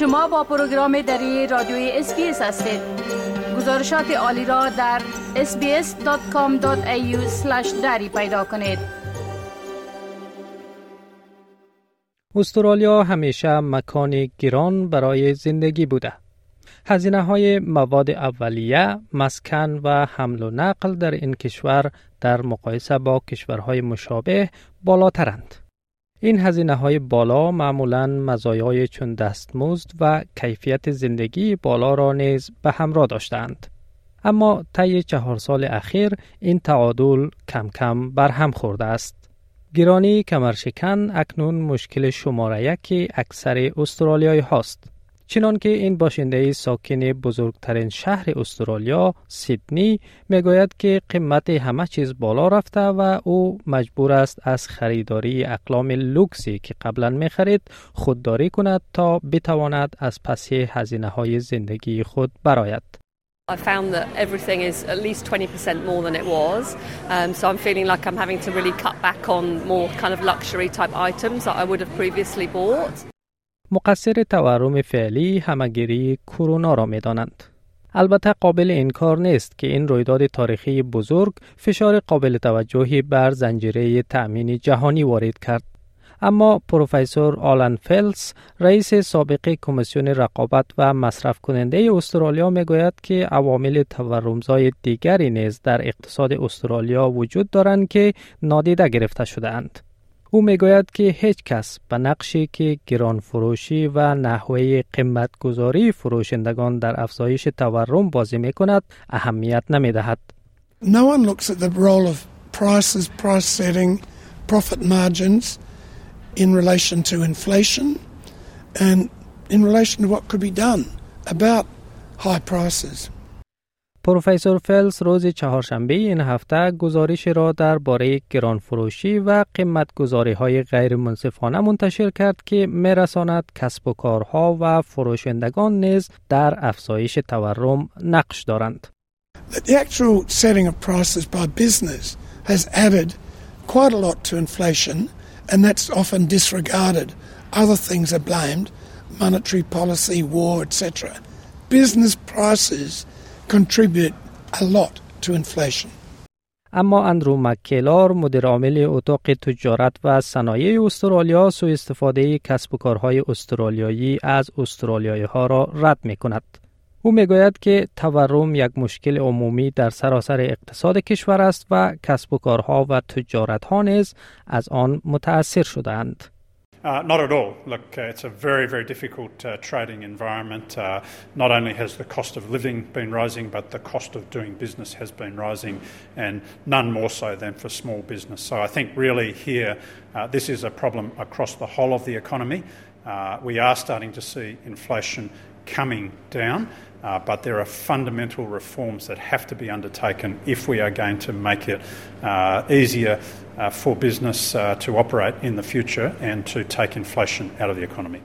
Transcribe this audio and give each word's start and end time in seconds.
شما 0.00 0.28
با 0.28 0.44
پروگرام 0.44 1.02
دری 1.02 1.46
رادیوی 1.46 1.90
SBS 1.94 2.42
هستید 2.42 2.80
گزارشات 3.56 4.10
عالی 4.10 4.44
را 4.44 4.68
در 4.68 5.00
sbs.com.au 5.34 6.66
دری 7.82 8.08
پیدا 8.08 8.44
کنید 8.44 8.78
استرالیا 12.34 13.02
همیشه 13.02 13.60
مکان 13.60 14.28
گران 14.38 14.88
برای 14.88 15.34
زندگی 15.34 15.86
بوده. 15.86 16.12
هزینه 16.86 17.22
های 17.22 17.58
مواد 17.58 18.10
اولیه، 18.10 18.98
مسکن 19.12 19.80
و 19.84 20.06
حمل 20.06 20.42
و 20.42 20.50
نقل 20.50 20.94
در 20.94 21.10
این 21.10 21.34
کشور 21.34 21.90
در 22.20 22.42
مقایسه 22.42 22.98
با 22.98 23.22
کشورهای 23.30 23.80
مشابه 23.80 24.50
بالاترند. 24.84 25.69
این 26.22 26.40
هزینه 26.40 26.74
های 26.74 26.98
بالا 26.98 27.50
معمولا 27.50 28.06
مزایای 28.06 28.88
چون 28.88 29.14
دستمزد 29.14 29.90
و 30.00 30.24
کیفیت 30.36 30.90
زندگی 30.90 31.56
بالا 31.56 31.94
را 31.94 32.12
نیز 32.12 32.50
به 32.62 32.70
همراه 32.70 33.06
داشتند. 33.06 33.66
اما 34.24 34.64
طی 34.72 35.02
چهار 35.02 35.36
سال 35.36 35.64
اخیر 35.64 36.12
این 36.38 36.58
تعادل 36.58 37.28
کم 37.48 37.68
کم 37.68 38.10
برهم 38.10 38.50
خورده 38.50 38.84
است. 38.84 39.30
گرانی 39.74 40.22
کمرشکن 40.22 41.10
اکنون 41.14 41.54
مشکل 41.54 42.10
شماره 42.10 42.72
یکی 42.72 43.08
اکثر 43.14 43.70
استرالیایی 43.76 44.40
هاست. 44.40 44.84
چنان 45.32 45.58
که 45.58 45.68
این 45.68 45.96
باشنده 45.96 46.52
ساکن 46.52 47.00
بزرگترین 47.00 47.88
شهر 47.88 48.24
استرالیا 48.36 49.14
سیدنی 49.28 50.00
می‌گوید 50.28 50.74
که 50.78 51.00
قیمت 51.08 51.50
همه 51.50 51.86
چیز 51.86 52.14
بالا 52.18 52.48
رفته 52.48 52.80
و 52.80 53.20
او 53.24 53.58
مجبور 53.66 54.12
است 54.12 54.38
از 54.42 54.68
خریداری 54.68 55.44
اقلام 55.44 55.90
لوکسی 55.90 56.58
که 56.58 56.74
قبلا 56.80 57.10
می 57.10 57.28
خرید 57.28 57.60
خودداری 57.94 58.50
کند 58.50 58.80
تا 58.92 59.18
بتواند 59.18 59.96
از 59.98 60.18
پسی 60.24 60.66
هزینه 60.70 61.08
های 61.08 61.40
زندگی 61.40 62.02
خود 62.02 62.30
براید. 62.44 62.82
I 63.52 63.56
found 63.56 63.94
that 63.94 64.08
everything 64.24 64.60
is 64.70 64.84
at 64.84 64.98
least 65.06 65.22
20% 65.26 65.84
more 65.90 66.02
than 66.06 66.14
it 66.22 66.26
was. 66.26 66.76
Um, 67.08 67.34
so 67.34 67.42
I'm 67.50 67.58
feeling 67.66 67.86
like 67.92 68.02
I'm 68.08 68.16
having 68.24 68.40
to 68.46 68.50
really 68.58 68.74
cut 68.84 68.96
back 69.02 69.28
on 69.28 69.44
more 69.66 69.88
kind 70.02 70.12
of 70.16 70.20
luxury 70.32 70.68
type 70.68 70.92
items 71.08 71.40
that 71.46 71.56
I 71.62 71.64
would 71.68 71.80
have 71.84 71.92
previously 72.02 72.46
bought. 72.58 73.09
مقصر 73.72 74.24
تورم 74.30 74.82
فعلی 74.82 75.38
همگیری 75.38 76.18
کرونا 76.26 76.74
را 76.74 76.86
می 76.86 77.00
دانند. 77.00 77.44
البته 77.94 78.34
قابل 78.40 78.70
انکار 78.70 79.18
نیست 79.18 79.58
که 79.58 79.66
این 79.66 79.88
رویداد 79.88 80.26
تاریخی 80.26 80.82
بزرگ 80.82 81.32
فشار 81.56 82.00
قابل 82.00 82.38
توجهی 82.38 83.02
بر 83.02 83.30
زنجیره 83.30 84.02
تأمین 84.02 84.58
جهانی 84.58 85.02
وارد 85.02 85.38
کرد. 85.38 85.62
اما 86.22 86.60
پروفسور 86.68 87.40
آلن 87.40 87.76
فلس 87.76 88.34
رئیس 88.60 88.94
سابق 88.94 89.54
کمیسیون 89.62 90.08
رقابت 90.08 90.66
و 90.78 90.94
مصرف 90.94 91.38
کننده 91.40 91.88
استرالیا 91.92 92.50
می‌گوید 92.50 92.94
که 93.02 93.26
عوامل 93.26 93.82
تورمزای 93.90 94.72
دیگری 94.82 95.30
نیز 95.30 95.60
در 95.62 95.88
اقتصاد 95.88 96.32
استرالیا 96.32 97.10
وجود 97.10 97.50
دارند 97.50 97.88
که 97.88 98.12
نادیده 98.42 98.88
گرفته 98.88 99.24
شده 99.24 99.50
اند. 99.50 99.89
او 100.32 100.42
می‌گوید 100.42 100.90
که 100.90 101.02
هیچ 101.02 101.44
کس 101.44 101.78
به 101.88 101.98
نقشی 101.98 102.48
که 102.52 102.78
گران 102.86 103.20
فروشی 103.20 103.86
و 103.86 104.14
نحوه 104.14 104.82
قیمت 104.92 105.30
گذاری 105.40 105.92
فروشندگان 105.92 106.78
در 106.78 107.00
افزایش 107.00 107.48
تورم 107.56 108.10
بازی 108.10 108.38
می 108.38 108.52
کند 108.52 108.82
اهمیت 109.10 109.64
نمی 109.70 109.92
دهد. 109.92 110.18
No 110.82 111.04
one 111.04 111.24
looks 111.24 111.50
at 111.50 111.58
the 111.58 111.70
role 111.70 112.06
of 112.06 112.26
prices, 112.52 113.08
price 113.08 113.46
setting, 113.46 114.02
profit 114.46 114.80
margins 114.82 115.58
in 116.36 116.54
relation 116.54 117.02
to 117.02 117.16
inflation 117.22 117.98
and 118.86 119.10
in 119.54 119.64
relation 119.64 120.02
to 120.04 120.08
what 120.08 120.28
could 120.28 120.40
be 120.40 120.50
done 120.50 120.84
about 121.26 121.66
high 122.18 122.42
prices. 122.52 123.10
پروفسور 124.04 124.58
فلس 124.58 125.02
روز 125.02 125.26
چهارشنبه 125.26 125.94
این 125.94 126.20
هفته 126.20 126.70
گزارش 126.70 127.26
را 127.26 127.52
درباره 127.52 128.20
گرانفروشی 128.30 129.18
و 129.18 129.44
قیمت 129.54 129.88
گذاری 129.96 130.32
های 130.32 130.62
غیر 130.62 130.96
منصفانه 130.96 131.60
منتشر 131.60 132.10
کرد 132.10 132.36
که 132.46 132.66
میرساند 132.66 133.44
کسب 133.54 133.88
و 133.88 133.92
کارها 133.92 134.56
و 134.60 134.82
فروشندگان 134.82 135.80
نیز 135.80 136.08
در 136.28 136.66
افزایش 136.66 137.18
تورم 137.28 137.88
نقش 138.04 138.42
دارند. 138.42 138.86
The 139.52 139.76
actual 139.76 140.28
setting 140.28 140.66
of 140.66 140.80
prices 140.80 141.26
by 141.26 141.46
business 141.46 142.16
has 142.44 142.68
added 142.86 143.14
quite 143.66 143.92
a 143.92 144.02
lot 144.06 144.24
to 144.24 144.36
inflation 144.36 145.08
and 145.50 145.64
that's 145.64 145.90
often 145.90 146.26
disregarded. 146.26 147.08
Other 147.52 147.76
things 147.76 148.12
are 148.12 148.24
blamed, 148.32 148.70
monetary 149.20 149.64
policy, 149.64 150.22
war, 150.22 150.62
etc. 150.62 150.82
Business 151.68 152.14
prices 152.14 153.06
contribute 153.56 154.14
a 154.62 154.64
lot 154.76 154.94
to 155.22 155.34
inflation. 155.34 155.90
اما 156.72 157.04
اندرو 157.04 157.36
مکیلار 157.36 158.12
مدیر 158.12 158.46
عامل 158.46 158.84
اتاق 158.88 159.20
تجارت 159.22 159.96
و 160.04 160.20
صنایع 160.20 160.84
استرالیا 160.84 161.50
سوء 161.50 161.72
استفاده 161.72 162.38
کسب 162.38 162.74
و 162.74 162.76
کارهای 162.76 163.22
استرالیایی 163.28 164.18
از 164.22 164.50
استرالیایی 164.58 165.22
ها 165.22 165.46
را 165.46 165.72
رد 165.74 165.98
می 166.02 166.16
کند. 166.16 166.42
او 167.02 167.12
می‌گوید 167.12 167.58
که 167.58 167.88
تورم 167.96 168.54
یک 168.54 168.78
مشکل 168.78 169.18
عمومی 169.18 169.70
در 169.70 169.90
سراسر 169.90 170.40
اقتصاد 170.40 170.98
کشور 170.98 171.42
است 171.42 171.66
و 171.70 171.96
کسب 172.02 172.32
و 172.32 172.38
کارها 172.38 172.86
و 172.88 173.00
تجارت 173.00 173.64
ها 173.64 173.82
نیز 173.82 174.14
از 174.46 174.68
آن 174.68 175.00
متاثر 175.04 175.62
شدند. 175.62 176.24
Uh, 176.82 177.02
not 177.02 177.20
at 177.20 177.30
all. 177.30 177.54
Look, 177.66 177.98
uh, 177.98 178.02
it's 178.02 178.24
a 178.24 178.30
very, 178.30 178.66
very 178.66 178.84
difficult 178.84 179.44
uh, 179.44 179.58
trading 179.58 180.02
environment. 180.02 180.78
Uh, 180.78 181.02
not 181.34 181.52
only 181.52 181.74
has 181.74 181.98
the 181.98 182.04
cost 182.04 182.38
of 182.38 182.50
living 182.50 182.84
been 182.94 183.12
rising, 183.12 183.50
but 183.50 183.70
the 183.70 183.78
cost 183.80 184.16
of 184.16 184.30
doing 184.30 184.54
business 184.54 184.94
has 184.94 185.10
been 185.10 185.36
rising, 185.36 185.78
and 186.16 186.40
none 186.64 186.90
more 186.90 187.10
so 187.10 187.36
than 187.36 187.52
for 187.52 187.68
small 187.68 188.00
business. 188.00 188.40
So 188.40 188.62
I 188.62 188.66
think 188.66 188.92
really 188.96 189.34
here, 189.34 189.78
uh, 190.14 190.26
this 190.28 190.48
is 190.48 190.64
a 190.64 190.70
problem 190.70 191.12
across 191.18 191.54
the 191.54 191.66
whole 191.66 191.92
of 191.92 192.06
the 192.06 192.16
economy. 192.16 192.64
Uh, 193.04 193.38
we 193.42 193.58
are 193.58 193.76
starting 193.76 194.12
to 194.12 194.22
see 194.22 194.56
inflation 194.64 195.28
coming 195.65 196.11
down. 196.29 196.69
Uh, 197.03 197.19
but 197.19 197.43
there 197.43 197.59
are 197.59 197.65
fundamental 197.65 198.47
reforms 198.47 199.05
that 199.07 199.19
have 199.19 199.45
to 199.45 199.55
be 199.55 199.69
undertaken 199.69 200.39
if 200.45 200.67
we 200.67 200.79
are 200.79 200.89
going 200.89 201.19
to 201.19 201.31
make 201.33 201.67
it 201.67 201.79
uh, 202.23 202.63
easier 202.69 203.19
uh, 203.57 203.69
for 203.69 203.95
business 203.95 204.55
uh, 204.55 204.73
to 204.75 204.97
operate 204.97 205.35
in 205.43 205.55
the 205.55 205.63
future 205.63 206.15
and 206.19 206.45
to 206.47 206.63
take 206.63 206.95
inflation 206.95 207.51
out 207.59 207.69
of 207.69 207.75
the 207.75 207.83
economy. 207.83 208.21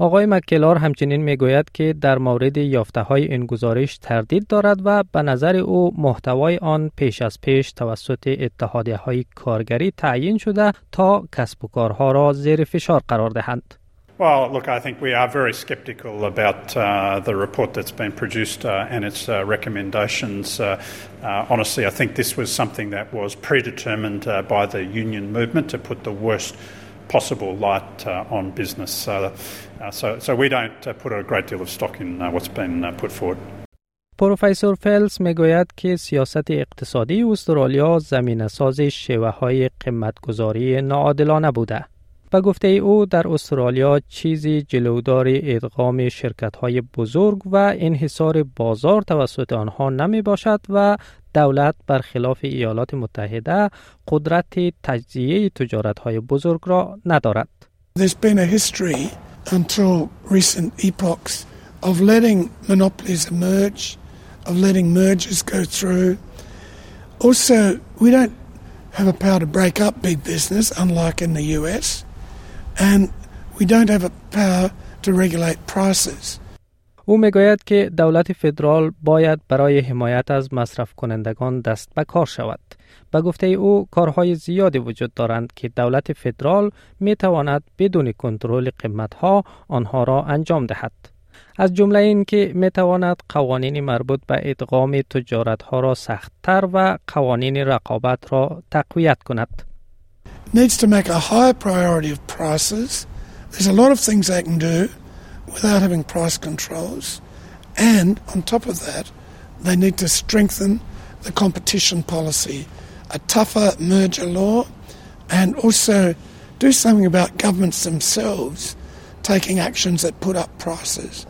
آقای 0.00 0.26
مکلار 0.26 0.78
همچنین 0.78 1.22
میگوید 1.22 1.70
که 1.74 1.94
در 2.00 2.18
مورد 2.18 2.56
یافته 2.56 3.00
های 3.00 3.24
این 3.24 3.46
گزارش 3.46 3.98
تردید 3.98 4.46
دارد 4.46 4.78
و 4.84 5.04
به 5.12 5.22
نظر 5.22 5.56
او 5.56 5.94
محتوای 5.98 6.56
آن 6.56 6.90
پیش 6.96 7.22
از 7.22 7.38
پیش 7.42 7.72
توسط 7.72 8.36
اتحادیه 8.40 8.96
های 8.96 9.24
کارگری 9.34 9.90
تعیین 9.90 10.38
شده 10.38 10.72
تا 10.92 11.24
کسب 11.36 11.64
و 11.64 11.68
کارها 11.68 12.12
را 12.12 12.32
زیر 12.32 12.64
فشار 12.64 13.02
قرار 13.08 13.30
دهند. 13.30 13.74
Well, 14.18 14.50
look, 14.50 14.66
I 14.66 14.80
think 14.80 15.00
we 15.00 15.12
are 15.12 15.28
very 15.28 15.54
sceptical 15.54 16.24
about 16.24 16.76
uh, 16.76 17.20
the 17.20 17.36
report 17.36 17.72
that's 17.72 17.92
been 17.92 18.10
produced 18.10 18.64
uh, 18.64 18.84
and 18.90 19.04
its 19.04 19.28
uh, 19.28 19.44
recommendations. 19.44 20.58
Uh, 20.58 20.82
uh, 21.22 21.46
honestly, 21.48 21.86
I 21.86 21.90
think 21.90 22.16
this 22.16 22.36
was 22.36 22.50
something 22.50 22.90
that 22.90 23.14
was 23.14 23.36
predetermined 23.36 24.26
uh, 24.26 24.42
by 24.42 24.66
the 24.66 24.82
union 24.82 25.30
movement 25.32 25.70
to 25.70 25.78
put 25.78 26.02
the 26.02 26.10
worst 26.10 26.56
possible 27.06 27.54
light 27.54 28.06
on 28.08 28.50
business. 28.50 28.90
So, 28.90 29.32
so, 29.92 30.18
so, 30.18 30.34
we 30.34 30.48
don't 30.48 30.82
put 30.98 31.12
a 31.12 31.22
great 31.22 31.46
deal 31.46 31.62
of 31.62 31.70
stock 31.70 32.00
in 32.00 32.18
what's 32.32 32.48
been 32.48 32.94
put 32.98 33.12
forward. 33.12 33.38
پروفسور 34.18 34.74
فلس 34.74 35.20
میگوید 35.20 35.72
که 35.76 35.96
سیاست 35.96 36.50
اقتصادی 36.50 37.22
استرالیا 37.22 37.98
زمین 37.98 38.48
ساز 38.48 38.80
شیوه 38.80 39.28
های 39.28 39.70
قیمتگذاری 39.80 40.82
ناعادلانه 40.82 41.50
بوده. 41.50 41.84
و 42.33 42.41
گفته 42.41 42.67
او 42.67 43.05
در 43.05 43.27
استرالیا 43.27 44.01
چیزی 44.09 44.61
جلودار 44.61 45.25
ادغام 45.29 46.09
شرکت 46.09 46.55
های 46.55 46.81
بزرگ 46.81 47.39
و 47.45 47.73
انحصار 47.77 48.43
بازار 48.55 49.01
توسط 49.01 49.53
آنها 49.53 49.89
نمی 49.89 50.21
باشد 50.21 50.61
و 50.69 50.97
دولت 51.33 51.75
برخلاف 51.87 52.37
ایالات 52.41 52.93
متحده 52.93 53.69
قدرت 54.07 54.53
تجزیه 54.83 55.49
تجارت 55.49 55.99
های 55.99 56.19
بزرگ 56.19 56.59
را 56.65 56.99
ندارد. 57.05 57.47
There's 57.99 58.15
been 58.25 58.39
a 58.39 58.45
history 58.45 59.11
until 59.51 60.09
recent 60.29 60.71
epochs 60.87 61.45
of 61.83 62.01
letting 62.01 62.49
monopolies 62.69 63.29
emerge, 63.29 63.97
of 64.47 64.57
letting 64.57 64.87
mergers 64.93 65.41
go 65.43 65.63
through. 65.63 66.17
Also, 67.19 67.79
we 68.01 68.09
don't 68.09 68.35
have 68.97 69.07
a 69.07 69.13
power 69.13 69.39
to 69.39 69.45
break 69.45 69.79
up 69.85 70.01
big 70.01 70.23
business, 70.23 70.71
unlike 70.83 71.21
in 71.21 71.33
the 71.33 71.45
US. 71.59 72.05
And 72.77 73.09
we 73.59 73.65
don't 73.65 73.89
have 73.89 74.03
a 74.03 74.11
power 74.31 74.71
to 75.03 75.13
regulate 75.13 75.59
prices. 75.67 76.39
او 77.05 77.17
می‌گوید 77.17 77.63
که 77.63 77.91
دولت 77.97 78.33
فدرال 78.33 78.91
باید 79.01 79.39
برای 79.47 79.79
حمایت 79.79 80.31
از 80.31 80.53
مصرف 80.53 80.93
کنندگان 80.93 81.61
دست 81.61 81.89
به 81.95 82.03
کار 82.03 82.25
شود. 82.25 82.59
به 83.11 83.21
گفته 83.21 83.47
او 83.47 83.87
کارهای 83.91 84.35
زیادی 84.35 84.79
وجود 84.79 85.13
دارند 85.13 85.53
که 85.55 85.69
دولت 85.69 86.13
فدرال 86.13 86.71
می 86.99 87.15
تواند 87.15 87.63
بدون 87.79 88.11
کنترل 88.11 88.69
قیمت 88.79 89.13
ها 89.13 89.43
آنها 89.67 90.03
را 90.03 90.23
انجام 90.23 90.65
دهد. 90.65 90.91
از 91.57 91.73
جمله 91.73 91.99
این 91.99 92.25
که 92.25 92.51
می 92.55 92.69
تواند 92.69 93.17
قوانین 93.29 93.79
مربوط 93.79 94.19
به 94.27 94.39
ادغام 94.41 95.01
تجارت 95.01 95.63
ها 95.63 95.79
را 95.79 95.93
سختتر 95.93 96.69
و 96.73 96.97
قوانین 97.07 97.57
رقابت 97.57 98.33
را 98.33 98.63
تقویت 98.71 99.23
کند. 99.23 99.72
Needs 100.53 100.77
to 100.77 100.87
make 100.87 101.09
a 101.09 101.19
higher 101.19 101.53
priority 101.53 102.11
of 102.11 102.25
prices. 102.27 103.07
There's 103.51 103.67
a 103.67 103.73
lot 103.73 103.91
of 103.91 103.99
things 103.99 104.27
they 104.27 104.43
can 104.43 104.59
do 104.59 104.89
without 105.47 105.81
having 105.81 106.03
price 106.03 106.37
controls. 106.37 107.21
And 107.75 108.21
on 108.33 108.43
top 108.43 108.67
of 108.67 108.85
that, 108.85 109.11
they 109.61 109.75
need 109.75 109.97
to 109.97 110.07
strengthen 110.07 110.79
the 111.23 111.31
competition 111.31 112.03
policy, 112.03 112.67
a 113.09 113.19
tougher 113.19 113.71
merger 113.79 114.25
law, 114.25 114.67
and 115.29 115.55
also 115.55 116.13
do 116.59 116.71
something 116.71 117.05
about 117.05 117.37
governments 117.37 117.83
themselves 117.83 118.75
taking 119.23 119.57
actions 119.59 120.01
that 120.01 120.19
put 120.19 120.35
up 120.35 120.59
prices. 120.59 121.25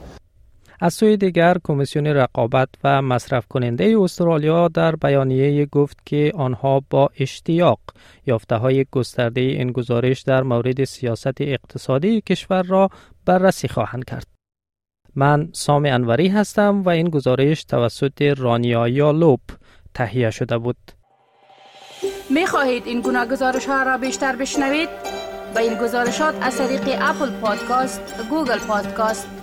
از 0.83 0.94
سوی 0.94 1.18
دیگر 1.18 1.57
کمیسیون 1.63 2.07
رقابت 2.07 2.69
و 2.83 3.01
مصرف 3.01 3.47
کننده 3.47 3.95
استرالیا 4.00 4.68
در 4.68 4.95
بیانیه 4.95 5.65
گفت 5.65 5.97
که 6.06 6.31
آنها 6.35 6.81
با 6.89 7.09
اشتیاق 7.19 7.80
یافته 8.25 8.56
های 8.56 8.85
گسترده 8.91 9.41
این 9.41 9.71
گزارش 9.71 10.21
در 10.21 10.44
مورد 10.44 10.83
سیاست 10.83 11.41
اقتصادی 11.41 12.21
کشور 12.21 12.63
را 12.63 12.89
بررسی 13.25 13.68
خواهند 13.68 14.06
کرد. 14.06 14.27
من 15.15 15.50
سام 15.53 15.85
انوری 15.85 16.27
هستم 16.27 16.81
و 16.81 16.89
این 16.89 17.09
گزارش 17.09 17.63
توسط 17.63 18.21
رانیا 18.21 18.88
یالوب 18.88 19.41
تهیه 19.94 20.30
شده 20.30 20.57
بود. 20.57 20.77
می 22.30 22.45
خواهید 22.45 22.83
این 22.88 23.01
گونه 23.01 23.25
گزارش 23.25 23.65
ها 23.65 23.83
را 23.83 23.97
بیشتر 23.97 24.35
بشنوید؟ 24.35 24.89
با 25.56 25.59
این 25.59 25.77
گزارشات 25.77 26.35
از 26.41 26.57
طریق 26.57 26.81
Apple 27.01 27.30
Podcast، 27.41 28.01
Google 28.30 28.59
Podcast، 28.59 29.43